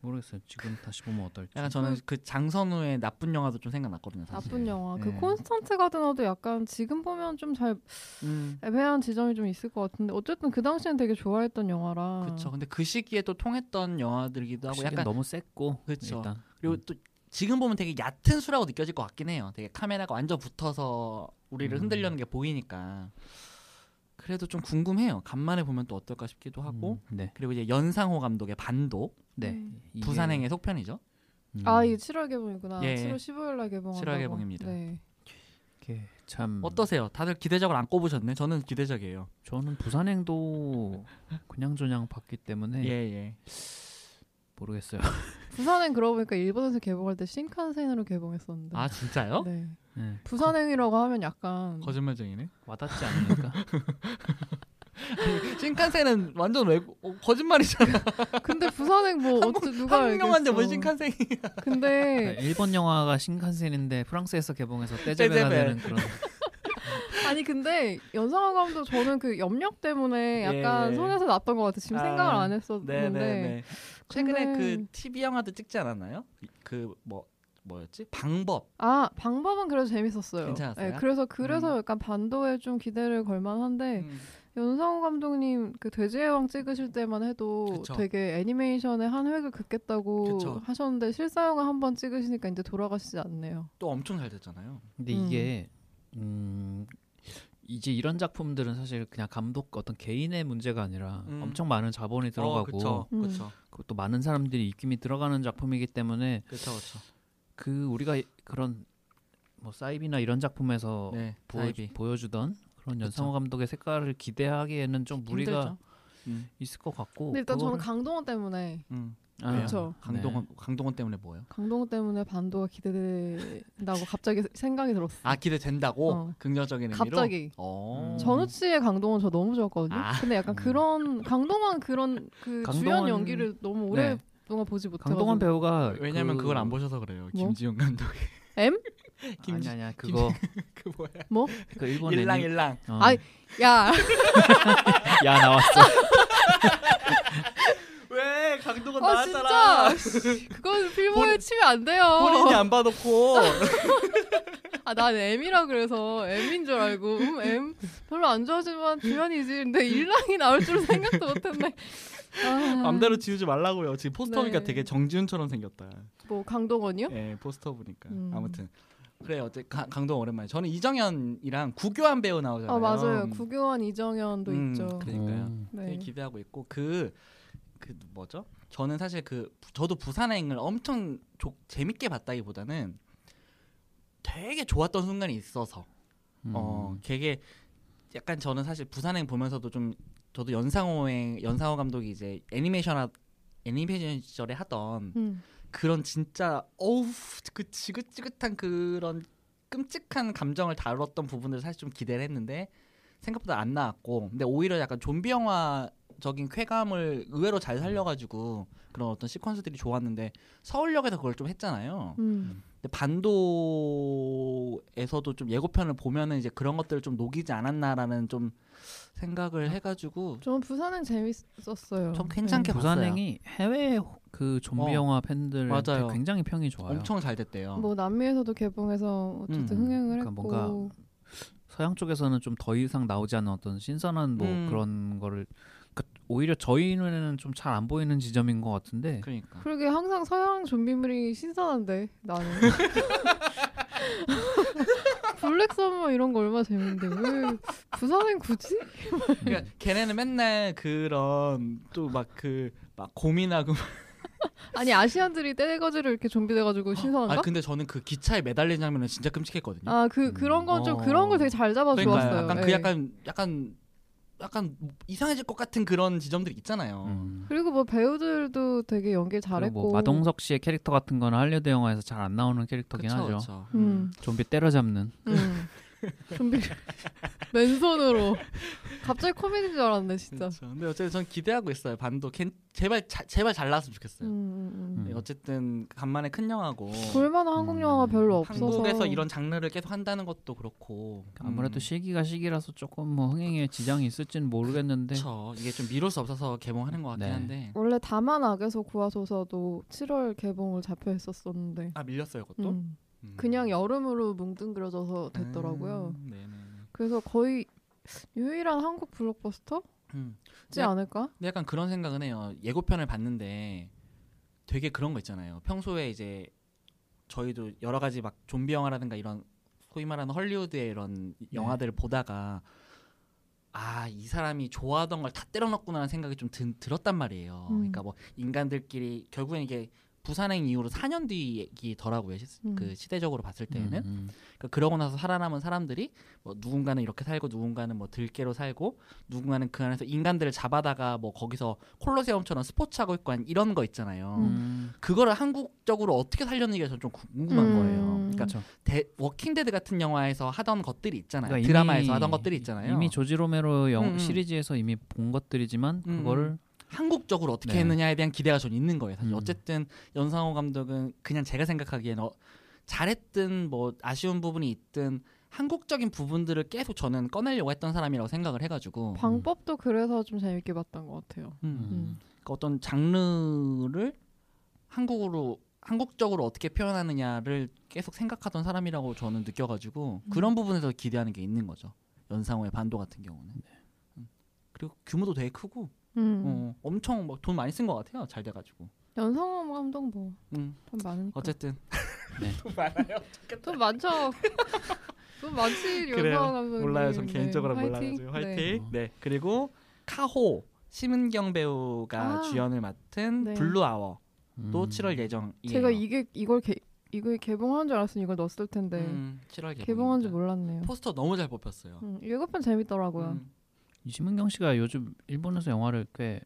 [0.00, 0.40] 모르겠어요.
[0.46, 1.52] 지금 다시 보면 어떨지.
[1.56, 4.24] 약간 저는 그 장선우의 나쁜 영화도 좀 생각났거든요.
[4.26, 4.50] 사실.
[4.50, 4.96] 나쁜 영화.
[4.96, 5.16] 그 네.
[5.16, 7.76] 콘스탄트 가드너도 약간 지금 보면 좀잘
[8.22, 8.58] 음.
[8.62, 12.22] 애매한 지점이 좀 있을 것 같은데 어쨌든 그 당시엔 되게 좋아했던 영화라.
[12.24, 12.50] 그렇죠.
[12.50, 15.78] 근데 그 시기에 또 통했던 영화들이기도 하고 시기엔 약간 너무 셌고.
[15.88, 16.94] 일단 그리고 또
[17.30, 19.52] 지금 보면 되게 얕은 수라고 느껴질 것 같긴 해요.
[19.54, 21.82] 되게 카메라가 완전 붙어서 우리를 음.
[21.82, 23.10] 흔들려는 게 보이니까.
[24.16, 25.22] 그래도 좀 궁금해요.
[25.24, 27.00] 간만에 보면 또 어떨까 싶기도 하고.
[27.10, 29.50] 음, 네, 그리고 이제 연상호 감독의 반도 네.
[29.50, 30.00] 음.
[30.02, 30.98] 부산행의 속편이죠.
[31.56, 32.80] 음, 아 이게 7월 개봉이구나.
[32.84, 32.94] 예.
[32.94, 34.10] 7월 15일 날 개봉한다고.
[34.10, 34.66] 7월 개봉입니다.
[34.66, 34.98] 네.
[35.82, 37.08] 이게 참 어떠세요?
[37.08, 38.34] 다들 기대작을 안 꼽으셨네.
[38.34, 39.28] 저는 기대작이에요.
[39.44, 41.04] 저는 부산행도
[41.48, 43.34] 그냥저냥 봤기 때문에 예, 예.
[44.56, 45.00] 모르겠어요.
[45.56, 48.76] 부산행 그러고 보니까 일본에서 개봉할 때 신칸센으로 개봉했었는데.
[48.76, 49.42] 아, 진짜요?
[49.44, 49.66] 네.
[49.94, 50.18] 네.
[50.24, 52.48] 부산행이라고 하면 약간 거짓말쟁이네.
[52.66, 53.52] 와닿지 않으니까.
[55.60, 57.92] 신칸센은 완전 외국 어, 거짓말이잖아.
[58.42, 60.72] 근데 부산행 뭐 어째 누가 한국 영화인데 뭐 알겠어.
[60.72, 61.12] 신칸센이.
[61.62, 65.56] 근데 일본 영화가 신칸센인데 프랑스에서 개봉해서 떼제베가 떼제베.
[65.56, 65.98] 되는 그런
[67.28, 70.96] 아니 근데 연상호 감독 저는 그 염력 때문에 약간 예.
[70.96, 71.80] 손에서 났던 것 같아.
[71.80, 73.00] 지금 아, 생각을 안 했었는데.
[73.10, 73.64] 네네네.
[74.08, 76.24] 최근에 근데- 그 TV 영화도 찍지 않았나요?
[76.64, 77.26] 그 뭐
[77.62, 78.06] 뭐였지?
[78.10, 78.70] 방법.
[78.78, 80.46] 아 방법은 그래도 재밌었어요.
[80.46, 80.90] 괜찮았어요?
[80.92, 81.78] 네, 그래서 그래서 음.
[81.78, 84.06] 약간 반도에 좀 기대를 걸만한데
[84.60, 87.94] 연상호 감독님 그 돼지의 왕 찍으실 때만 해도 그쵸.
[87.94, 90.60] 되게 애니메이션의 한 획을 긋겠다고 그쵸.
[90.64, 93.68] 하셨는데 실사영화 한 번 찍으시니까 이제 돌아가시지 않네요.
[93.78, 94.80] 또 엄청 잘 됐잖아요.
[94.96, 95.26] 근데 음.
[95.26, 95.68] 이게
[96.16, 96.86] 음
[97.66, 101.40] 이제 이런 작품들은 사실 그냥 감독 어떤 개인의 문제가 아니라 음.
[101.42, 103.22] 엄청 많은 자본이 들어가고 그쵸, 음.
[103.22, 106.98] 그쵸, 그것도 많은 사람들이 입김이 들어가는 작품이기 때문에 그쵸, 그쵸.
[107.54, 108.84] 그 우리가 그런
[109.62, 111.88] 뭐 사이비나 이런 작품에서 네, 보여, 사이비.
[111.94, 113.04] 보여주던 그런 그쵸.
[113.06, 115.78] 연상호 감독의 색깔을 기대하기에는 좀 무리가 힘들죠.
[116.26, 119.16] 음, 있을 것 같고 근데 일단 저는 그거를- 강동원 때문에 음.
[119.42, 119.58] 아?
[119.62, 119.94] 그쵸.
[120.02, 121.44] 강동원 강동원 때문에 뭐예요?
[121.48, 125.16] 강동원 때문에 반도가 기대된다고 갑자기 생각이 들었어.
[125.22, 126.34] 아 기대 된다고 어.
[126.38, 126.98] 긍정적인 의미로.
[127.16, 127.50] 갑자기.
[127.56, 128.12] 어.
[128.12, 128.18] 음.
[128.18, 129.98] 전우치의 강동원 저 너무 좋았거든요.
[129.98, 130.12] 아.
[130.20, 134.18] 근데 약간 그런 강동원 그런 그 주연 강동원- 연기를 너무 네.
[134.46, 135.08] 오랫동안 보지 못해가지고.
[135.08, 137.22] 강동원 배우가 왜냐면 그- 그걸 안 보셔서 그래요.
[137.22, 137.48] 뭐?
[137.48, 138.04] 김지훈 감독.
[138.58, 138.78] M?
[139.42, 140.32] 김- 아니 아니야 그거
[140.74, 141.10] 그 뭐야?
[141.28, 141.46] 뭐?
[141.78, 142.78] 그 일본 일랑 애니- 일랑.
[142.88, 142.98] 어.
[143.02, 143.18] 아이,
[143.60, 143.92] 야,
[145.24, 145.80] 야 나왔어
[148.08, 152.18] 왜 강동원 아 진짜 씨, 그건 필모에 치면 안 돼요.
[152.22, 153.38] 본인이 안 봐놓고.
[154.84, 157.74] 아, 난 M이라 그래서 M인 줄 알고 음, M
[158.08, 159.48] 별로 안 좋아하지만 주연이지.
[159.48, 161.72] 근데 일랑이 나올 줄 생각도 못했네.
[162.44, 163.96] 아, 맘대로 지우지 말라고요.
[163.96, 164.64] 지금 포스터 보니까 네.
[164.64, 165.88] 되게 정지훈처럼 생겼다.
[166.26, 167.08] 뭐 강동원이요?
[167.12, 168.08] 예, 포스터 보니까.
[168.10, 168.32] 음.
[168.34, 168.68] 아무튼
[169.24, 170.46] 그래 어째 가- 강동원 오랜만에.
[170.48, 172.74] 저는 이정현이랑 구교한 배우 나오잖아요.
[172.74, 173.24] 아 맞아요.
[173.24, 173.30] 음.
[173.30, 174.98] 구교환 이정현도 음, 있죠.
[174.98, 175.46] 그러니까요.
[175.46, 175.68] 음.
[175.76, 175.96] 되게 네.
[175.98, 177.12] 기대하고 있고 그.
[177.78, 178.44] 그 뭐죠?
[178.68, 182.98] 저는 사실 그 저도 부산행을 엄청 조- 재밌게 봤다기보다는
[184.22, 185.86] 되게 좋았던 순간이 있어서
[186.44, 186.52] 음.
[186.54, 187.40] 어 되게
[188.14, 189.94] 약간 저는 사실 부산행 보면서도 좀
[190.34, 193.08] 저도 연상호의 연상호 감독이 이제 애니메이션 하,
[193.64, 195.42] 애니메이션 시절에 하던 음.
[195.70, 197.06] 그런 진짜 어우
[197.52, 199.24] 그 지긋지긋한 그런
[199.68, 202.68] 끔찍한 감정을 다뤘던 부분들을 사실 좀 기대를 했는데
[203.20, 209.76] 생각보다 안 나왔고 근데 오히려 약간 좀비 영화적인 쾌감을 의외로 잘 살려가지고 그런 어떤 시퀀스들이
[209.76, 212.16] 좋았는데 서울역에서 그걸 좀 했잖아요.
[212.18, 212.62] 음.
[212.80, 212.88] 근데
[214.90, 218.50] 반도에서도 좀 예고편을 보면은 이제 그런 것들을 좀 녹이지 않았나라는 좀
[219.14, 222.14] 생각을 해가지고 저는 부산행 재밌었어요.
[222.14, 222.76] 좀 괜찮게 네.
[222.76, 226.08] 부산행이 해외 호- 그 좀비 어, 영화 팬들 맞아요.
[226.08, 226.96] 굉장히 평이 좋아요.
[226.98, 227.76] 엄청 잘 됐대요.
[227.78, 229.82] 뭐 남미에서도 개봉해서 어쨌든 음.
[229.84, 230.94] 흥행을 그러니까 했고 뭔가
[231.68, 234.66] 서양 쪽에서는 좀 더 이상 나오지 않는 어떤 신선한 뭐 음.
[234.68, 235.46] 그런 거를
[235.94, 240.64] 그러니까 오히려 저희 눈에는 좀 잘 안 보이는 지점인 것 같은데 그러니까 그러게 항상 서양
[240.64, 242.46] 좀비물이 신선한데 나는
[245.40, 247.56] 블랙 서머 이런 거 얼마나 재밌는데 왜
[247.98, 248.78] 부산행 굳이?
[249.44, 253.72] 그러니까 걔네는 맨날 그런 또 막 그막 고민하고
[254.74, 257.34] 아니 아시안들이 떼거지를 이렇게 좀비 돼가지고 신선한가?
[257.34, 259.90] 아 근데 저는 그 기차에 매달린 장면은 진짜 끔찍했거든요.
[259.90, 260.96] 아그 그런 건좀 어.
[260.98, 262.42] 그런 걸 되게 잘 잡아 그러니까 좋았어요.
[262.42, 262.72] 약간 그 예.
[262.74, 263.76] 약간 약간
[264.40, 267.04] 약간 이상해질 것 같은 그런 지점들이 있잖아요.
[267.08, 267.44] 음.
[267.48, 269.82] 그리고 뭐 배우들도 되게 연기 그리고 잘했고.
[269.82, 273.36] 뭐 마동석 씨의 캐릭터 같은 거는 할리우드 영화에서 잘 안 나오는 캐릭터긴 그쵸, 하죠.
[273.38, 273.66] 그쵸.
[273.74, 274.12] 음.
[274.20, 275.12] 좀비 때려잡는.
[275.26, 275.68] 음.
[276.36, 276.60] 좀비
[277.52, 278.36] 맨손으로
[279.02, 280.48] 갑자기 코미디인 줄 알았네 진짜.
[280.48, 280.68] 그렇죠.
[280.68, 281.96] 근데 어쨌든 전 기대하고 있어요.
[281.96, 284.28] 반도 캔, 제발 자, 제발 잘 나왔으면 좋겠어요.
[284.28, 285.04] 음, 음, 음.
[285.06, 287.80] 네, 어쨌든 간만에 큰 영화고 볼만한 한국 음.
[287.80, 293.08] 영화가 별로 없어서 한국에서 이런 장르를 계속 한다는 것도 그렇고 아무래도 음, 시기가 시기라서 조금
[293.08, 295.54] 뭐 흥행에 지장이 있을지는 모르겠는데 그쵸.
[295.58, 297.32] 이게 좀 미룰 수 없어서 개봉하는 것 같긴 네.
[297.32, 302.96] 한데 원래 다만 악에서 구하소서도 7월 개봉을 잡혀 있었었는데 아 밀렸어요 그것도 음.
[303.24, 303.34] 음.
[303.36, 306.14] 그냥 여름으로 뭉뚱그려져서 됐더라고요.
[306.16, 306.86] 음.
[306.92, 307.66] 그래서 거의
[308.36, 310.36] 유일한 한국 블록버스터지 음.
[310.70, 310.82] 네.
[310.82, 311.28] 않을까?
[311.38, 312.52] 근데 약간 그런 생각은 해요.
[312.62, 313.90] 예고편을 봤는데
[314.66, 315.60] 되게 그런 거 있잖아요.
[315.64, 316.46] 평소에 이제
[317.28, 319.44] 저희도 여러 가지 막 좀비 영화라든가 이런
[319.92, 322.62] 소위 말하는 헐리우드의 이런 영화들을 보다가
[323.72, 327.68] 아 이 사람이 좋아하던 걸 다 때려넣구나라는 생각이 좀 든, 들었단 말이에요.
[327.70, 327.76] 음.
[327.76, 329.90] 그러니까 뭐 인간들끼리 결국엔 이게
[330.22, 332.36] 부산행 이후로 4년 뒤이더라고요.
[332.36, 332.74] 시, 음.
[332.74, 334.28] 그 시대적으로 봤을 때는 음, 음.
[334.58, 336.12] 그러니까 그러고 나서 살아남은 사람들이
[336.42, 338.98] 뭐 누군가는 이렇게 살고 누군가는 뭐 들개로 살고
[339.28, 344.36] 누군가는 그 안에서 인간들을 잡아다가 뭐 거기서 콜로세움처럼 스포츠하고 있고 한 이런 거 있잖아요.
[344.38, 344.92] 음.
[345.00, 347.74] 그거를 한국적으로 어떻게 살렸는지가 저는 좀 궁금한 음.
[347.74, 348.10] 거예요.
[348.30, 348.62] 그러니까 그쵸.
[348.84, 351.48] 대, 워킹데드 같은 영화에서 하던 것들이 있잖아요.
[351.50, 352.94] 그러니까 드라마에서 하던 것들이 있잖아요.
[352.94, 354.18] 이미 조지 로메로 영.
[354.18, 356.58] 시리즈에서 이미 본 것들이지만 음, 그거를
[356.90, 357.80] 한국적으로 어떻게 네.
[357.80, 359.16] 했느냐에 대한 기대가 좀 있는 거예요.
[359.16, 359.36] 사실 음.
[359.36, 362.30] 어쨌든 연상호 감독은 그냥 제가 생각하기에는 어,
[362.86, 369.76] 잘했든 뭐 아쉬운 부분이 있든 한국적인 부분들을 계속 저는 꺼내려고 했던 사람이라고 생각을 해가지고 방법도
[369.76, 371.52] 그래서 좀 재밌게 봤던 것 같아요.
[371.64, 371.78] 음.
[371.90, 372.18] 음.
[372.20, 374.14] 그러니까 어떤 장르를
[374.88, 380.30] 한국으로 한국적으로 어떻게 표현하느냐를 계속 생각하던 사람이라고 저는 느껴가지고 음.
[380.30, 381.92] 그런 부분에서 기대하는 게 있는 거죠.
[382.30, 383.52] 연상호의 반도 같은 경우는.
[384.18, 384.28] 음.
[384.72, 385.88] 그리고 규모도 되게 크고
[386.20, 386.42] 음.
[386.46, 388.26] 어, 엄청 막 돈 많이 쓴 것 같아요.
[388.26, 388.88] 잘 돼가지고.
[389.16, 390.76] 연상호 감독 뭐돈 음.
[391.02, 391.38] 많으니까.
[391.40, 391.76] 어쨌든
[393.62, 394.08] 돈 많죠.
[395.40, 396.10] 돈 많지.
[396.10, 396.80] 연상호 감독님.
[396.82, 397.12] 몰라요.
[397.12, 397.32] 전 네.
[397.32, 397.92] 개인적으로 화이팅.
[397.92, 398.54] 몰라가지고 화이팅.
[398.56, 398.98] 네.
[399.06, 399.10] 네.
[399.20, 399.72] 그리고
[400.06, 402.42] 카호 심은경 배우가 아.
[402.42, 403.54] 주연을 맡은 네.
[403.54, 404.18] 블루 아워도
[404.58, 404.70] 음.
[404.72, 405.52] 7월 예정이에요.
[405.68, 406.74] 제가 이게 이걸 개,
[407.12, 409.84] 이거 개봉한 줄 알았으니 이걸 넣었을 텐데 음, 7월 개봉.
[409.86, 410.82] 개봉한 줄 몰랐네요.
[410.82, 412.00] 포스터 너무 잘 뽑혔어요.
[412.02, 413.26] 음, 예고편 재밌더라고요.
[413.32, 413.50] 음,
[414.04, 416.40] 이심은경 씨가 요즘 일본에서 영화를 꽤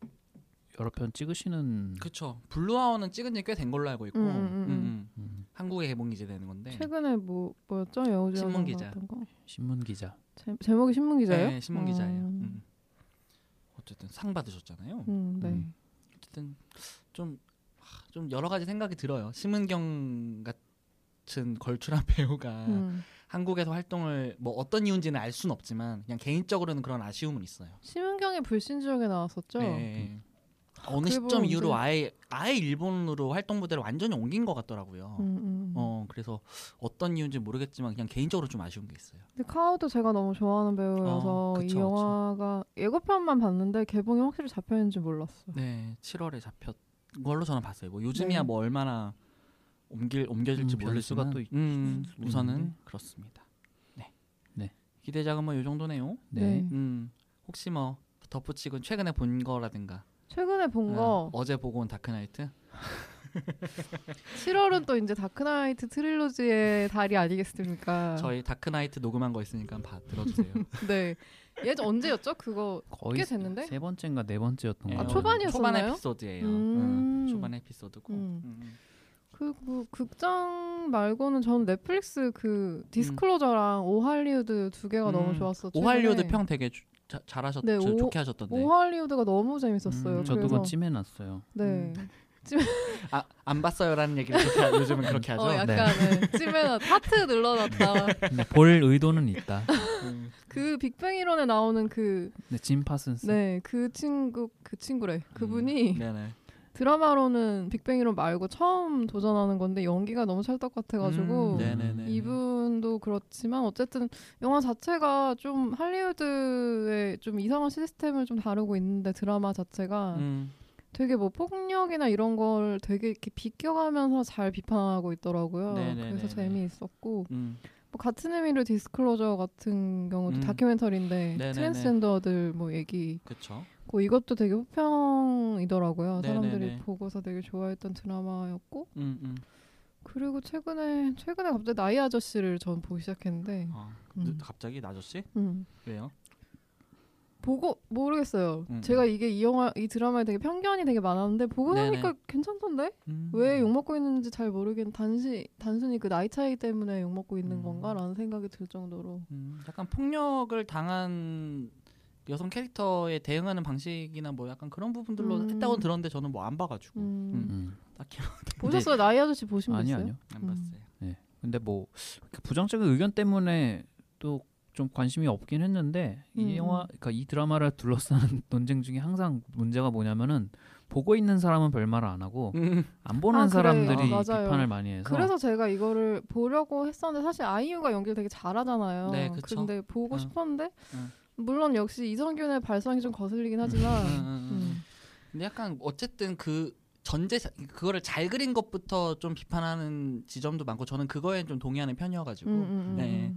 [0.80, 2.40] 여러 편 찍으시는 그쵸.
[2.48, 5.08] 블루아워는 찍은 지 꽤 된 걸로 알고 있고 음, 음, 음, 음, 음.
[5.18, 6.72] 음, 한국에 개봉이 이제 되는 건데.
[6.72, 8.02] 최근에 뭐 뭐였죠?
[8.10, 8.92] 여우주연 신문 기자.
[9.46, 10.16] 신문 기자.
[10.34, 11.48] 제, 제목이 신문 기자예요?
[11.50, 12.20] 네, 신문 기자예요.
[12.20, 12.40] 음.
[12.42, 12.62] 음.
[13.78, 15.04] 어쨌든 상 받으셨잖아요.
[15.06, 15.48] 음, 네.
[15.50, 15.72] 음.
[16.16, 16.56] 어쨌든
[17.12, 17.38] 좀,
[17.78, 19.30] 하, 좀 여러 가지 생각이 들어요.
[19.32, 23.04] 심은경 같은 걸출한 배우가 음.
[23.34, 27.68] 한국에서 활동을 뭐 어떤 이유인지는 알 수는 없지만 그냥 개인적으로는 그런 아쉬움은 있어요.
[27.80, 29.58] 심은경이 불신 지역에 나왔었죠.
[29.58, 30.20] 네.
[30.86, 35.16] 어느 시점 이후로 이제- 아예 아예 일본으로 활동 무대를 완전히 옮긴 것 같더라고요.
[35.18, 35.72] 음, 음.
[35.74, 36.40] 어 그래서
[36.78, 39.20] 어떤 이유인지 모르겠지만 그냥 개인적으로 좀 아쉬운 게 있어요.
[39.34, 44.76] 근데 카오도 제가 너무 좋아하는 배우여서 어, 이 그쵸, 영화가 예고편만 봤는데 개봉이 확실히 잡혀
[44.76, 45.32] 있는지 몰랐어.
[45.54, 46.74] 네, 7월에 잡혔
[47.24, 47.90] 걸로 저는 봤어요.
[47.90, 48.44] 뭐 요즘이야 네.
[48.44, 49.14] 뭐 얼마나
[49.88, 52.74] 옮길 옮겨질지 음, 모르지만 변수가 또 있- 음, 우선은 있는데.
[52.84, 53.44] 그렇습니다.
[53.94, 54.12] 네.
[54.54, 54.72] 네.
[55.02, 56.16] 기대작은 뭐 요 정도네요.
[56.30, 56.40] 네.
[56.40, 56.68] 네.
[56.72, 57.10] 음,
[57.46, 57.96] 혹시 뭐
[58.30, 62.50] 덧붙이고 최근에 본 거라든가 최근에 본거 어, 어제 보고 온 다크나이트
[64.44, 68.16] 7월은 또 이제 다크나이트 트릴로지의 달이 아니겠습니까?
[68.16, 70.46] 저희 다크나이트 녹음한 거 있으니까 봐 들어주세요.
[70.88, 71.14] 네.
[71.64, 72.34] 예전 언제였죠?
[72.34, 73.66] 그거 거의 꽤 됐는데?
[73.66, 75.18] 세 번째인가 네 번째였던 예, 거 아, 같아요.
[75.20, 75.52] 초반이었어요?
[75.52, 76.46] 초반 에피소드예요.
[76.46, 76.50] 음.
[76.80, 78.12] 음, 초반 에피소드고.
[78.12, 78.74] 음.
[79.40, 79.54] 음.
[79.64, 85.12] 그뭐 극장 말고는 저는 넷플릭스 그 디스클로저랑 오할리우드 두 개가 음.
[85.12, 85.70] 너무 좋았어.
[85.74, 86.26] 오할리우드.
[86.28, 88.54] 평 되게 주- 자- 잘하셨 네, 저- 오- 좋게 하셨던데.
[88.54, 90.18] 오할리우드가 너무 재밌었어요.
[90.18, 91.42] 음, 저도 그래서 찜해놨어요.
[91.54, 91.92] 네.
[93.10, 95.44] 아, 안 봤어요라는 얘기를 그렇게 하- 요즘은 그렇게 하죠.
[95.44, 96.38] 어 약간 네.
[96.38, 98.06] 찜해놨 하트 눌러놨다.
[98.28, 99.62] 근데 볼 의도는 있다.
[100.02, 100.30] 음.
[100.48, 103.26] 그 빅뱅 이론에 나오는 그 근데 짐 파슨스.
[103.26, 105.20] 네, 그 친구 그 친구래.
[105.32, 106.28] 그분이 음, 네네.
[106.74, 112.04] 드라마로는 빅뱅 이론 말고 처음 도전하는 건데 연기가 너무 찰떡 같아가지고 음.
[112.08, 114.08] 이분도 그렇지만 어쨌든
[114.42, 120.52] 영화 자체가 좀 할리우드의 좀 이상한 시스템을 좀 다루고 있는데 드라마 자체가 음.
[120.92, 125.74] 되게 뭐 폭력이나 이런 걸 되게 이렇게 비껴가면서 잘 비판하고 있더라고요.
[125.74, 126.08] 네네네네.
[126.10, 127.58] 그래서 재미있었고 음.
[127.94, 130.40] 뭐 같은 의미로 디스클로저 같은 경우도 음.
[130.40, 131.52] 다큐멘터리인데 네네네.
[131.52, 133.64] 트랜스젠더들 뭐 얘기 그쵸.
[133.86, 136.20] 고 이것도 되게 호평이더라고요.
[136.22, 136.48] 네네네.
[136.48, 139.36] 사람들이 보고서 되게 좋아했던 드라마였고 음, 음.
[140.02, 143.92] 그리고 최근에 최근에 갑자기 나이 아저씨를 전 보기 시작했는데 어.
[144.16, 144.38] 음.
[144.40, 145.22] 갑자기 나저씨?
[145.36, 145.64] 음.
[145.86, 146.10] 왜요?
[147.44, 148.64] 보고 모르겠어요.
[148.70, 148.80] 음.
[148.80, 151.90] 제가 이게 이 영화 이 드라마에 되게 편견이 되게 많았는데 보고 네네.
[151.90, 153.30] 나니까 괜찮던데 음.
[153.34, 157.62] 왜욕 먹고 있는지 잘 모르겠는 단시 단순히 그 나이 차이 때문에 욕 먹고 있는 음.
[157.62, 161.70] 건가라는 생각이 들 정도로 음, 약간 폭력을 당한
[162.30, 165.50] 여성 캐릭터에 대응하는 방식이나 뭐 약간 그런 부분들로 음.
[165.50, 167.46] 했다고 들었는데 저는 뭐 안 봐가지고 음.
[167.50, 167.76] 음.
[167.98, 168.20] 딱히
[168.58, 168.96] 보셨어요?
[168.96, 170.02] 나이 아저씨 보신 분 아니요, 있어요?
[170.02, 170.16] 아니요.
[170.34, 170.46] 안 음.
[170.48, 170.80] 봤어요.
[171.00, 171.16] 네.
[171.42, 173.84] 근데 뭐그 부정적인 의견 때문에
[174.18, 174.40] 또
[174.74, 176.86] 좀 관심이 없긴 했는데 음, 이 영화, 음.
[176.88, 180.50] 그러니까 이 드라마를 둘러싸는 논쟁 중에 항상 문제가 뭐냐면은
[180.88, 182.84] 보고 있는 사람은 별말을 안 하고 음.
[183.04, 183.48] 안 보는 아.
[183.48, 184.22] 사람들이 아.
[184.22, 189.10] 비판을 많이 해서 그래서 제가 이거를 보려고 했었는데 사실 아이유가 연기를 되게 잘하잖아요.
[189.10, 189.54] 네, 그쵸.
[189.56, 190.18] 근데 보고 응.
[190.18, 191.12] 싶었는데 응.
[191.36, 194.48] 물론 역시 이성균의 발성이 좀 거슬리긴 하지만 음, 음, 음.
[194.50, 194.84] 음.
[195.30, 201.44] 근데 약간 어쨌든 그 전제 그거를 잘 그린 것부터 좀 비판하는 지점도 많고 저는 그거에
[201.44, 203.34] 좀 동의하는 편이어가지고 음, 음, 음, 네.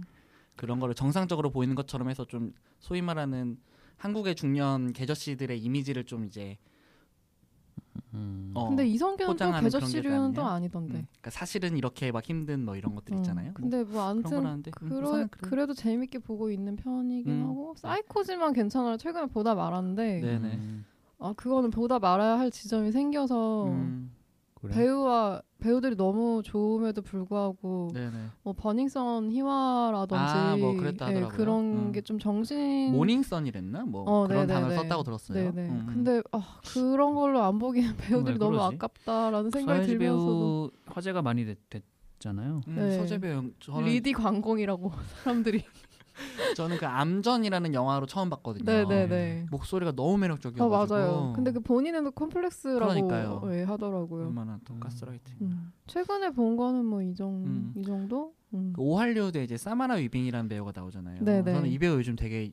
[0.58, 0.60] 음.
[0.60, 3.58] 그런 거를 정상적으로 보이는 것처럼 해서 좀 소위 말하는
[3.96, 6.58] 한국의 중년 개저씨들의 이미지를 좀 이제
[8.14, 8.52] 음.
[8.54, 10.44] 어, 근데 이성균은 또 개저씨류는 또?
[10.44, 10.94] 아니던데.
[10.98, 13.18] 음, 그러니까 사실은 이렇게 막 힘든 뭐 이런 것들 음.
[13.18, 13.46] 있잖아요.
[13.46, 15.26] 뭐 근데 뭐 아무튼 음, 그러.
[15.30, 17.48] 그래도 재밌게 보고 있는 편이긴 음.
[17.48, 18.96] 하고 사이코지만 괜찮아요.
[18.96, 20.20] 최근에 보다 말았는데 네.
[20.20, 20.54] 네네.
[20.54, 20.84] 음.
[21.18, 24.12] 아 그거는 보다 말아야 할 지점이 생겨서 음,
[24.60, 24.74] 그래.
[24.74, 28.12] 배우와 배우들이 너무 좋음에도 불구하고 네네.
[28.42, 31.24] 뭐 버닝썬 희화라든지 아, 뭐 그랬다 예.
[31.28, 31.92] 그런 음.
[31.92, 34.52] 게좀 정신 모닝선이랬나 뭐 어, 그런 네네네.
[34.54, 35.52] 단어를 썼다고 들었어요.
[35.52, 35.68] 네네.
[35.68, 35.86] 음, 음.
[35.94, 38.60] 근데 아, 그런 걸로 안 보기엔 배우들이 왜 너무?
[38.60, 42.60] 아깝다라는 생각이 들면서도 배우 화제가 많이 됐, 됐잖아요.
[42.68, 42.90] 음, 네.
[42.92, 44.92] 서재 배우 저는 리디 관공이라고
[45.24, 45.64] 사람들이
[46.56, 48.64] 저는 그 암전이라는 영화로 처음 봤거든요.
[48.64, 49.46] 네네네.
[49.50, 50.94] 목소리가 너무 아 매력적이어가지고.
[50.98, 51.32] 맞아요.
[51.34, 52.12] 근데 그 본인은
[52.78, 53.42] 그러니까요.
[53.52, 54.26] 예, 하더라고요.
[54.26, 54.80] 얼마나 또 음.
[54.80, 55.36] 가스라이팅.
[55.42, 55.72] 음.
[55.86, 57.72] 최근에 본 거는 뭐 이 정, 음.
[57.76, 58.34] 이 정도?
[58.54, 58.72] 음.
[58.74, 61.24] 그 오할리우드에 이제 사마라 위빙이라는 배우가 나오잖아요.
[61.24, 61.52] 네네.
[61.52, 62.50] 저는 이 배우 요즘 되게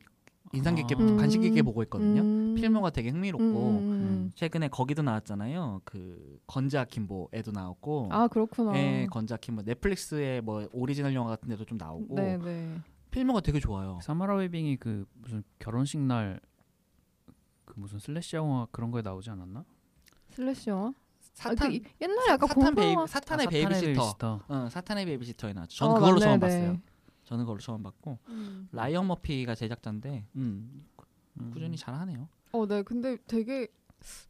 [0.53, 1.15] 인상 깊게 아.
[1.17, 1.65] 관심 깊게 음.
[1.65, 2.21] 보고 있거든요.
[2.21, 2.55] 음.
[2.55, 4.31] 필모가 되게 흥미롭고 음, 음, 음.
[4.35, 5.81] 최근에 거기도 나왔잖아요.
[5.83, 8.07] 그 건즈 아킴보에도 나왔고.
[8.11, 8.77] 아 그렇구나.
[8.77, 12.75] 예, 건즈 아킴보 넷플릭스의 뭐 오리지널 영화 같은 데도 좀 나오고 네네.
[13.15, 13.97] 필모가 되게 좋아요.
[14.01, 16.39] 사마라 위빙이 그 무슨 결혼식 날
[17.65, 19.65] 그 무슨 슬래시 영화 그런 거에 나오지 않았나?
[20.29, 20.93] 슬래시 영화?
[21.33, 23.07] 사탄 아, 그 옛날에 약간 사탄 영화.
[23.07, 24.41] 사탄의 아, 베이비시터.
[24.47, 25.75] 어, 사탄의 베이비시터에 나왔죠.
[25.75, 26.39] 저는 어, 그걸로 맞네, 처음 네.
[26.39, 26.81] 봤어요.
[27.25, 28.69] 저는 그걸로 처음 봤고 음.
[28.71, 30.85] 라이언 머피가 제작자인데 음,
[31.39, 31.51] 음.
[31.51, 32.29] 꾸준히 잘하네요.
[32.51, 32.83] 어, 네.
[32.83, 33.67] 근데 되게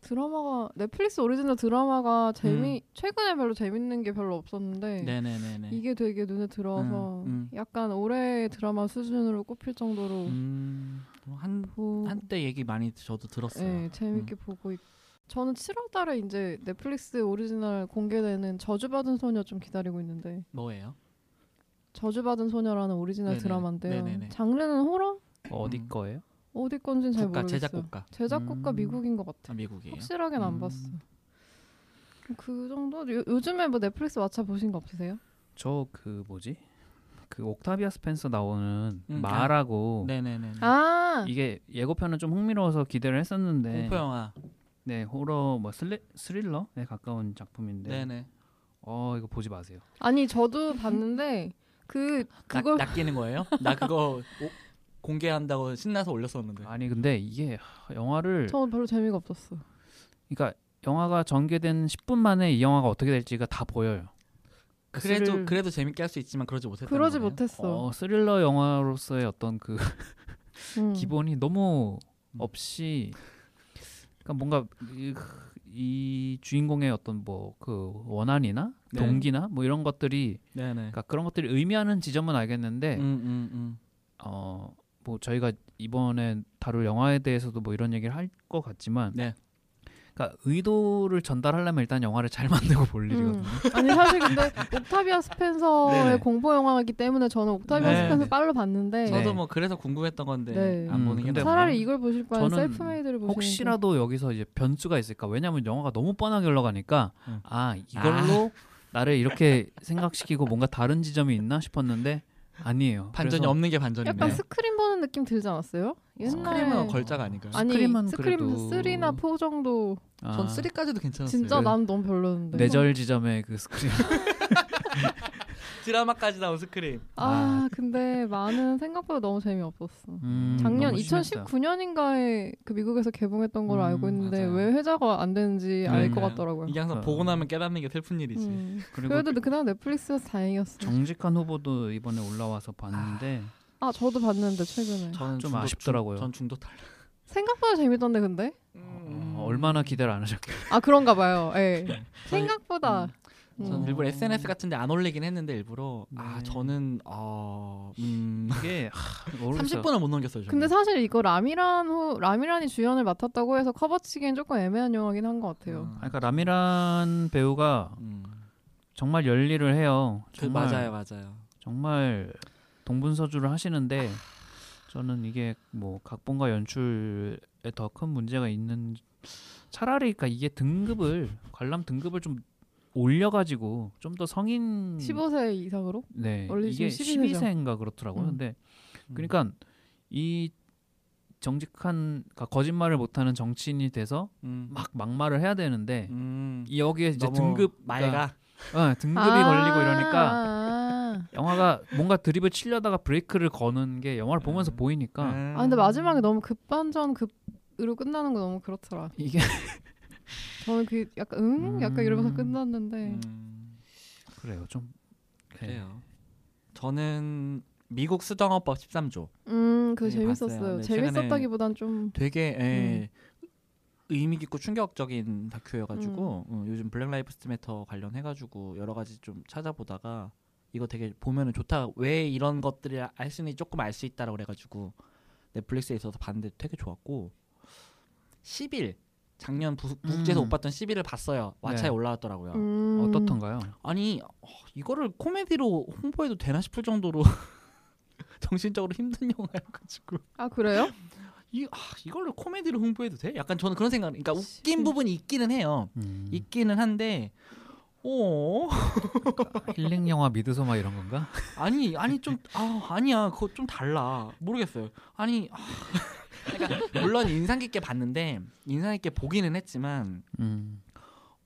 [0.01, 5.05] 드라마가 넷플릭스 오리지널 드라마가 재미 최근에 별로 재밌는 게 별로 없었는데 음.
[5.05, 5.69] 네네네네.
[5.71, 7.49] 이게 되게 눈에 들어서 음, 음.
[7.53, 13.67] 약간 올해 드라마 수준으로 꼽힐 정도로 음, 한 보, 한때 얘기 많이 저도 들었어요.
[13.67, 14.79] 네, 재밌게 보고 있.
[15.27, 20.93] 저는 7월달에 이제 넷플릭스 오리지널 공개되는 저주받은 소녀 좀 기다리고 있는데 뭐예요?
[21.93, 23.43] 저주받은 소녀라는 오리지널 네네.
[23.43, 24.03] 드라마인데요.
[24.03, 24.29] 네네네.
[24.29, 25.17] 장르는 호러?
[25.49, 25.87] 어디 음.
[25.89, 26.21] 거예요?
[26.55, 27.59] 어디 건지는 잘 국가 모르겠어요.
[27.69, 28.75] 제작국가 제작국가 음.
[28.77, 29.51] 미국인 것 같아.
[29.51, 29.93] 아, 미국이에요.
[29.95, 30.59] 확실하게는 안 음.
[30.59, 30.89] 봤어.
[32.37, 33.01] 그 정도?
[33.13, 35.17] 요, 요즘에 뭐 넷플릭스 왓챠 보신 거 없으세요?
[35.55, 36.57] 저 그 뭐지?
[37.29, 40.53] 그 옥타비아 스펜서 나오는 음, 마라고 네네네.
[40.61, 44.31] 아, 이게 예고편은 좀 흥미로워서 기대를 했었는데 공포 영화.
[44.83, 48.25] 네 호러 뭐 슬리, 스릴러에 가까운 작품인데 네네.
[48.81, 49.79] 어 이거 보지 마세요.
[49.99, 51.51] 아니 저도 봤는데
[51.87, 53.45] 그 그걸 낚, 낚이는 거예요?
[53.59, 54.51] 나 그거 오-
[55.05, 56.63] 공개한다고 신나서 올렸었는데.
[56.65, 59.55] 아니 근데 이게 하, 영화를 저는 별로 재미가 없었어.
[60.29, 64.07] 그러니까 영화가 전개된 10분 만에 이 영화가 어떻게 될지가 다 보여요.
[64.91, 66.89] 그 그래도 스릴- 그래도 재밌게 할 수 있지만 그러지 못했다.
[66.89, 67.85] 그러지 못했어.
[67.87, 69.75] 어, 스릴러 영화로서의 어떤 그
[70.79, 70.93] 음.
[70.93, 71.99] 기본이 너무
[72.31, 72.39] 음.
[72.39, 73.11] 없이
[74.23, 74.65] 그러니까 뭔가
[74.95, 75.13] 이,
[75.71, 78.99] 이 주인공의 어떤 뭐 그 원한이나 네.
[78.99, 80.73] 동기나 뭐 이런 것들이 네 네.
[80.73, 83.77] 그러니까 그런 것들이 의미하는 지점은 알겠는데 음, 음, 음.
[84.23, 84.73] 어
[85.05, 89.33] 뭐 저희가 이번에 다룰 영화에 대해서도 뭐 이런 얘기를 할 것 같지만 네.
[90.13, 93.43] 그러니까 의도를 전달하려면 일단 영화를 잘 만들고 볼 일이거든요.
[93.43, 93.69] 음.
[93.73, 96.17] 아니 사실 근데 옥타비아 스펜서의 네네.
[96.17, 98.03] 공포 영화이기 때문에 저는 옥타비아 네.
[98.03, 99.33] 스펜서 빨로 봤는데 저도 네.
[99.33, 100.87] 뭐 그래서 궁금했던 건데 네.
[100.89, 101.43] 안 보는 음, 게.
[101.43, 105.27] 차라리 이걸 보실 바엔 저는 셀프메이드를 보시는 혹시라도 여기서 이제 변수가 있을까?
[105.27, 107.39] 왜냐하면 영화가 너무 뻔하게 흘러가니까 음.
[107.43, 108.51] 아 이걸로
[108.91, 112.21] 나를 이렇게 생각시키고 뭔가 다른 지점이 있나 싶었는데
[112.63, 113.11] 아니에요.
[113.13, 114.09] 반전이 그래서 없는 게게 반전이네.
[114.15, 115.95] 약간 스크림 보는 느낌 들지 않았어요?
[116.19, 117.51] 스크림은 걸작 아닌가요?
[117.55, 121.27] 아니 스크림은 스크림 그래도- 3나 4 정도 아, 전 3까지도 괜찮았어요.
[121.27, 123.91] 진짜 난 너무 별로였는데 뇌절 지점의 그 스크림
[125.85, 126.99] 드라마까지 나온 스크림.
[127.15, 130.11] 아, 근데 많은 생각보다 너무 재미없었어.
[130.23, 131.43] 음, 작년 너무 심했어요.
[131.45, 134.53] 2019년인가에 그 미국에서 개봉했던 걸로 음, 알고 있는데 맞아요.
[134.57, 136.29] 왜 회자가 안 되는지 알것 네.
[136.29, 136.67] 같더라고요.
[136.69, 137.01] 이게 항상 어.
[137.01, 138.47] 보고 나면 깨닫는 게 슬픈 일이지.
[138.47, 138.81] 음.
[138.93, 140.79] 그래도 그날 넷플릭스여서 다행이었어.
[140.79, 143.41] 정직한 후보도 이번에 올라와서 봤는데
[143.79, 146.17] 아 저도 봤는데 최근에 저는 좀 중도- 아쉽더라고요.
[146.17, 146.71] 중- 전 중도 탈.
[147.25, 149.33] 생각보다 재밌던데 근데 음.
[149.37, 151.51] 어, 얼마나 기대를 안 하셨길래 아 그런가 봐요.
[151.55, 151.85] 예.
[152.27, 153.07] 생각보다
[153.57, 153.87] 전 음.
[153.87, 156.43] 일부러 SNS 같은데 안 올리긴 했는데 일부러 아 네.
[156.43, 158.49] 저는 어 음.
[158.57, 159.81] 이게 하, 모르겠어요.
[159.81, 160.43] 30분을 못 넘겼어요.
[160.43, 160.47] 저는.
[160.47, 165.57] 근데 사실 이거 라미란 후 라미란이 주연을 맡았다고 해서 커버치기엔 조금 애매한 영화긴 한 것
[165.59, 165.83] 같아요.
[165.83, 165.95] 음.
[165.97, 168.23] 그러니까 라미란 배우가 음.
[168.93, 170.23] 정말 열일을 해요.
[170.33, 171.33] 그 정말 맞아요, 맞아요.
[171.61, 172.33] 정말
[172.83, 174.09] 동분서주를 하시는데
[174.89, 177.37] 저는 이게 뭐 각본과 연출에
[177.73, 178.95] 더 큰 문제가 있는
[179.69, 182.37] 차라리 그러니까 이게 등급을 관람 등급을 좀
[182.95, 186.03] 올려가지고 좀 더 성인 15세 이상으로?
[186.09, 187.45] 네 이게 지금 12 세죠.
[187.45, 188.23] 12세인가 그렇더라고요.
[188.23, 188.29] 음.
[188.29, 188.55] 근데
[189.13, 189.51] 그러니까
[190.09, 190.49] 이
[191.41, 194.69] 정직한 그러니까 거짓말을 못하는 정치인이 돼서 음.
[194.71, 196.65] 막 막말을 해야 되는데 음.
[196.67, 198.33] 이 여기에 이제 등급 말가
[198.73, 204.71] 어, 등급이 아, 걸리고 이러니까 아, 영화가 뭔가 드립을 치려다가 브레이크를 거는 게 영화를 보면서
[204.71, 204.75] 음.
[204.77, 205.23] 보이니까
[205.55, 209.09] 아 근데 마지막에 너무 급반전 급으로 끝나는 거 너무 그렇더라.
[209.17, 209.39] 이게
[210.65, 212.33] 저는 그 약간 응 약간 이러면서 음.
[212.35, 213.77] 끝났는데 음.
[214.41, 214.91] 그래요 좀
[215.53, 215.67] 네.
[215.67, 216.01] 그래요.
[216.73, 220.77] 저는 미국 수정어법 13조 음 그거 네, 재밌었어요.
[220.77, 223.09] 네, 재밌었다기보단 좀 되게 예,
[223.43, 223.47] 음.
[224.09, 230.31] 의미 깊고 충격적인 다큐여가지고 어, 요즘 Black Lives Matter 관련해가지고 여러 가지 좀 찾아보다가
[230.73, 231.87] 이거 되게 보면은 좋다.
[231.95, 234.93] 왜 이런 것들을 알 수 있는지 조금 알 수 있다라고 그래가지고
[235.53, 237.31] 넷플릭스에 있어서 봤는데 되게 좋았고
[238.43, 238.95] 10일
[239.37, 240.45] 작년 부, 국제에서 음.
[240.45, 241.53] 못 봤던 시빌을 봤어요.
[241.61, 241.87] 왓챠에 네.
[241.89, 242.53] 올라왔더라고요.
[242.53, 243.59] 음, 어떻던가요?
[243.83, 247.21] 아니 어, 이거를 코미디로 홍보해도 되나 싶을 정도로
[248.39, 250.89] 정신적으로 힘든 영화여가지고 아 그래요?
[251.51, 253.33] 이 아, 이걸로 코미디로 홍보해도 돼?
[253.35, 254.09] 약간 저는 그런 생각.
[254.11, 255.89] 그러니까 웃긴 십- 부분이 있기는 해요.
[255.97, 257.31] 음, 있기는 한데,
[258.03, 258.67] 어
[259.75, 261.27] 힐링 영화 미드소마 이런 건가?
[261.55, 264.89] 아니 아니 좀 아, 아니야 그거 좀 달라 모르겠어요.
[265.15, 265.57] 아니 아,
[266.45, 270.81] 그러니까 물론 인상 깊게 봤는데 인상 깊게 보기는 했지만 음.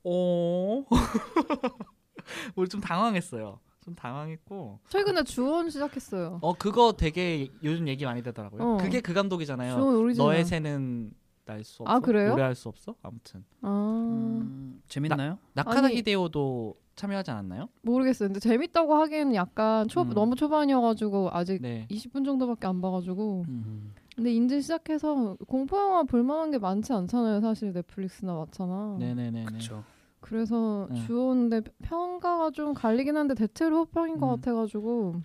[0.04, 0.84] 어
[2.56, 3.58] 우리 좀 당황했어요.
[3.82, 6.38] 좀 당황했고 최근에 주원 시작했어요.
[6.42, 8.62] 어 그거 되게 요즘 얘기 많이 되더라고요.
[8.62, 8.76] 어.
[8.76, 9.78] 그게 그 감독이잖아요.
[10.16, 11.12] 너의 새는
[11.46, 11.92] 날 수 없어.
[11.92, 12.30] 아, 그래요?
[12.30, 12.94] 노래할 수 없어.
[13.02, 15.38] 아무튼 아 음, 재밌나요?
[15.56, 17.68] 아니- 히데오도 참여하지 않았나요?
[17.82, 18.28] 모르겠어요.
[18.28, 20.10] 근데 재밌다고 하기에는 약간 초 음.
[20.10, 21.86] 너무 초반이어가지고 아직 네.
[21.90, 23.46] 20분 정도밖에 안 봐가지고.
[23.48, 23.94] 음.
[24.20, 27.40] 근데 이제 시작해서 공포 영화 볼만한 게 많지 않잖아요.
[27.40, 28.96] 사실 넷플릭스나 맞잖아.
[28.98, 29.46] 네네네.
[29.46, 29.82] 그렇죠.
[30.20, 31.06] 그래서 네.
[31.06, 34.36] 주원데 평가가 좀 갈리긴 한데 대체로 호평인 것 음.
[34.36, 35.22] 같아가지고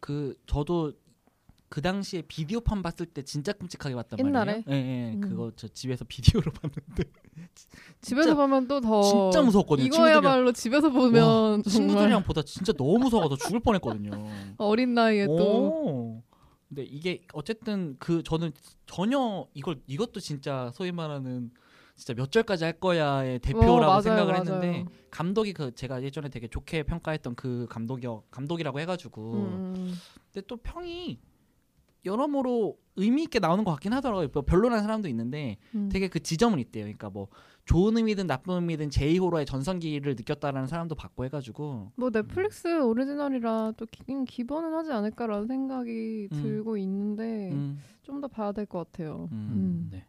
[0.00, 0.92] 그 저도
[1.70, 4.64] 그 당시에 비디오판 봤을 때 진짜 끔찍하게 봤단 옛날에?
[4.64, 4.64] 말이에요.
[4.68, 5.14] 예, 예.
[5.14, 5.20] 음.
[5.22, 7.04] 그거 저 집에서 비디오로 봤는데
[8.02, 9.86] 집에서 보면 또 더 진짜 무서웠거든요.
[9.86, 14.10] 이거야말로 집에서 보면 정말 친구들이랑 보다 진짜 너무 무서워서 죽을 뻔했거든요.
[14.58, 16.22] 어린 나이에 또 오.
[16.70, 18.52] 근데 이게 어쨌든 그 저는
[18.86, 21.50] 전혀 이걸 이것도 진짜 소위 말하는
[21.96, 24.44] 진짜 몇 절까지 할 거야의 대표라고 어, 맞아요, 생각을 맞아요.
[24.44, 29.94] 했는데 감독이 그 제가 예전에 되게 좋게 평가했던 그 감독이 감독이라고 해가지고 음,
[30.32, 31.18] 근데 또 평이
[32.04, 34.28] 여러모로 의미 있게 나오는 것 같긴 하더라고요.
[34.32, 35.88] 뭐 별로라는 사람도 있는데 음.
[35.90, 36.84] 되게 그 지점은 있대요.
[36.84, 37.28] 그러니까 뭐
[37.64, 44.02] 좋은 의미든 나쁜 의미든 제2호로의 전성기를 느꼈다라는 사람도 봤고 해가지고 뭐 넷플릭스 오리지널이라 또 기,
[44.26, 46.42] 기본은 하지 않을까라는 생각이 음.
[46.42, 49.28] 들고 있는데 음, 좀더 봐야 될 것 같아요.
[49.32, 49.88] 음, 음.
[49.92, 50.04] 네.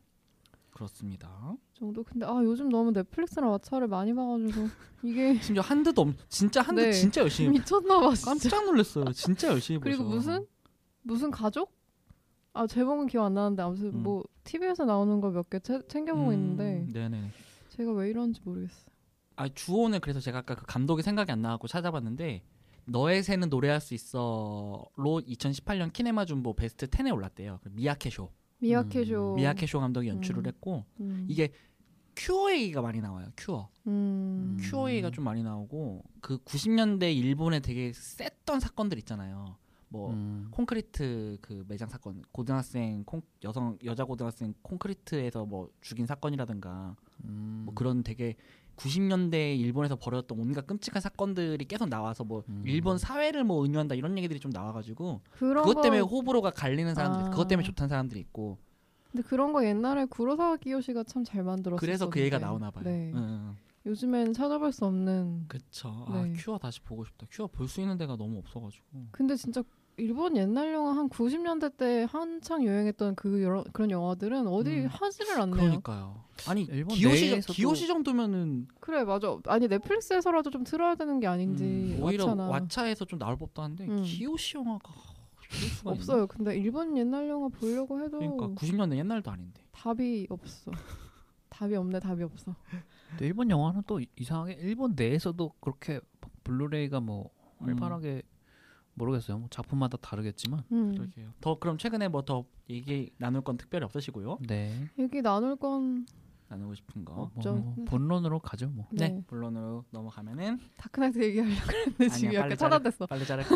[0.71, 1.29] 그렇습니다.
[1.73, 4.67] 정도 근데 아 요즘 너무 넷플릭스랑 왓챠를 많이 봐가지고
[5.03, 6.91] 이게 심지어 한드도 없, 진짜 한드 네.
[6.91, 8.13] 진짜 열심히 미쳤나봐.
[8.25, 9.05] 깜짝 놀랐어요.
[9.13, 10.15] 진짜 열심히 그리고 보셔.
[10.15, 10.45] 무슨
[11.03, 11.71] 무슨 가족?
[12.53, 14.03] 아 제목은 기억 안 나는데 아무튼 음.
[14.03, 17.29] 뭐 TV에서 나오는 거 몇 개 챙겨보고 음, 있는데 네네.
[17.69, 18.85] 제가 왜 이런지 모르겠어요.
[19.37, 22.43] 아 주호는 그래서 제가 아까 그 감독이 생각이 안 나갖고 찾아봤는데
[22.85, 27.59] 너의 새는 노래할 수 있어로 2018년 키네마 준보 베스트 10에 올랐대요.
[27.63, 28.29] 그 미야케쇼.
[28.59, 29.35] 미야케쇼.
[29.35, 30.45] 미야케쇼 감독이 연출을 음.
[30.47, 31.25] 했고 음.
[31.29, 31.49] 이게
[32.17, 33.27] 큐어 얘기가 많이 나와요.
[33.37, 33.69] 큐어.
[33.87, 34.57] 음.
[34.59, 39.55] 큐어 얘기가 좀 많이 나오고 그 90년대 일본에 되게 셌던 사건들 있잖아요.
[39.91, 40.47] 뭐 음.
[40.51, 47.63] 콘크리트 그 매장 사건, 고등학생 콩, 여성 여자 고등학생 콘크리트에서 뭐 죽인 사건이라든가 음.
[47.65, 48.35] 뭐 그런 되게
[48.77, 52.63] 90년대 일본에서 벌어졌던 온갖 끔찍한 사건들이 계속 나와서 뭐 음.
[52.65, 57.29] 일본 사회를 뭐 의미한다 이런 얘기들이 좀 나와가지고 그것 거 때문에 호불호가 갈리는 사람들, 아.
[57.29, 58.57] 그것 때문에 좋다는 사람들이 있고
[59.11, 61.79] 근데 그런 거 옛날에 구로사와 기요시가 참 잘 만들었어.
[61.81, 62.85] 그래서 그 얘기가 나오나 봐요.
[62.85, 63.11] 네.
[63.13, 63.55] 응, 응.
[63.85, 65.45] 요즘엔 찾아볼 수 없는.
[65.49, 66.05] 그쵸.
[66.07, 66.33] 아 네.
[66.33, 67.27] 큐어 다시 보고 싶다.
[67.29, 68.85] 큐어 볼 수 있는 데가 너무 없어가지고.
[69.11, 69.61] 근데 진짜
[69.97, 74.87] 일본 옛날 영화 한 90년대 때 한창 유행했던 그 여러, 그런 영화들은 어디 음.
[74.87, 75.55] 하지를 않네요.
[75.57, 76.23] 그러니까요.
[76.47, 79.37] 아니 일본 기요시 내에서도- 기요시 정도면은 그래 맞아.
[79.45, 82.67] 아니 넷플릭스에서라도 좀 틀어야 되는 게 아닌지 음, 오히려 왓챠나.
[82.67, 84.01] 왓챠에서 좀 나올 법도 한데 음.
[84.03, 84.91] 기요시 영화가
[85.49, 85.91] 수가 있나?
[85.91, 86.27] 없어요.
[86.27, 89.61] 근데 일본 옛날 영화 보려고 해도 그러니까 90년대 옛날도 아닌데.
[89.71, 90.71] 답이 없어.
[91.49, 91.99] 답이 없네.
[91.99, 92.55] 답이 없어.
[93.19, 97.29] 또 일본 영화는 또 이- 이상하게 일본 내에서도 그렇게 막 블루레이가 뭐
[97.61, 97.67] 음.
[97.67, 98.23] 활발하게
[98.93, 99.37] 모르겠어요.
[99.39, 100.63] 뭐 작품마다 다르겠지만.
[100.71, 100.93] 음.
[100.95, 101.33] 그러게요.
[101.41, 104.39] 더 그럼 최근에 뭐 더 얘기 나눌 건 특별히 없으시고요.
[104.47, 104.87] 네.
[104.99, 106.05] 얘기 나눌 건
[106.49, 107.13] 나누고 싶은 거.
[107.13, 107.31] 어.
[107.33, 108.67] 뭐, 좀- 뭐 본론으로 가죠.
[108.69, 108.87] 뭐.
[108.91, 109.07] 네.
[109.09, 109.23] 네.
[109.27, 113.05] 본론으로 넘어가면은 다크나이트 얘기하려고 그랬는데 지금 아니야, 약간 차단됐어.
[113.07, 113.55] 빨리 자를 거.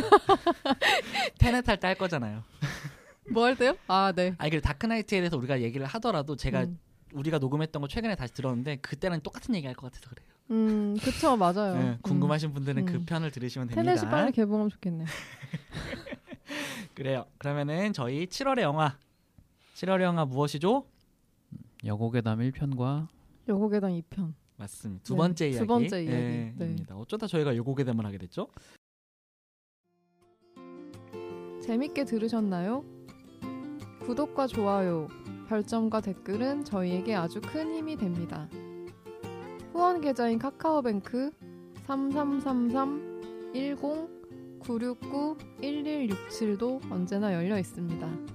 [1.39, 2.43] 테넷 할때 할 거잖아요.
[3.31, 3.75] 뭐 할 때요?
[3.87, 4.35] 아 네.
[4.37, 6.79] 아니 그 다크나이트에 대해서 우리가 얘기를 하더라도 제가 음.
[7.13, 10.27] 우리가 녹음했던 거 최근에 다시 들었는데 그때랑 똑같은 얘기 할 것 같아서 그래요.
[10.51, 11.73] 음, 그쵸 맞아요.
[11.75, 13.05] 네, 궁금하신 분들은 그 음.
[13.05, 13.81] 편을 들으시면 됩니다.
[13.83, 15.05] 테넷이 빨리 개봉하면 좋겠네.
[16.93, 17.25] 그래요.
[17.37, 18.97] 그러면은 저희 7월의 영화
[19.75, 20.85] 7월의 영화 무엇이죠?
[21.83, 23.07] 여고괴담 1편과
[23.47, 24.33] 여고괴당 2편.
[24.57, 25.03] 맞습니다.
[25.03, 25.67] 두 네, 번째 두 이야기.
[25.67, 26.15] 번째 이야기.
[26.15, 26.65] 예, 네.
[26.65, 26.95] 입니다.
[26.95, 28.47] 어쩌다 저희가 요고괴담을 하게 됐죠?
[31.61, 32.85] 재밌게 들으셨나요?
[34.05, 35.07] 구독과 좋아요,
[35.49, 38.47] 별점과 댓글은 저희에게 아주 큰 힘이 됩니다.
[39.75, 41.31] 후원 계좌인 카카오뱅크
[41.85, 43.75] 3333 10
[44.61, 48.34] 969 1167도 언제나 열려 있습니다.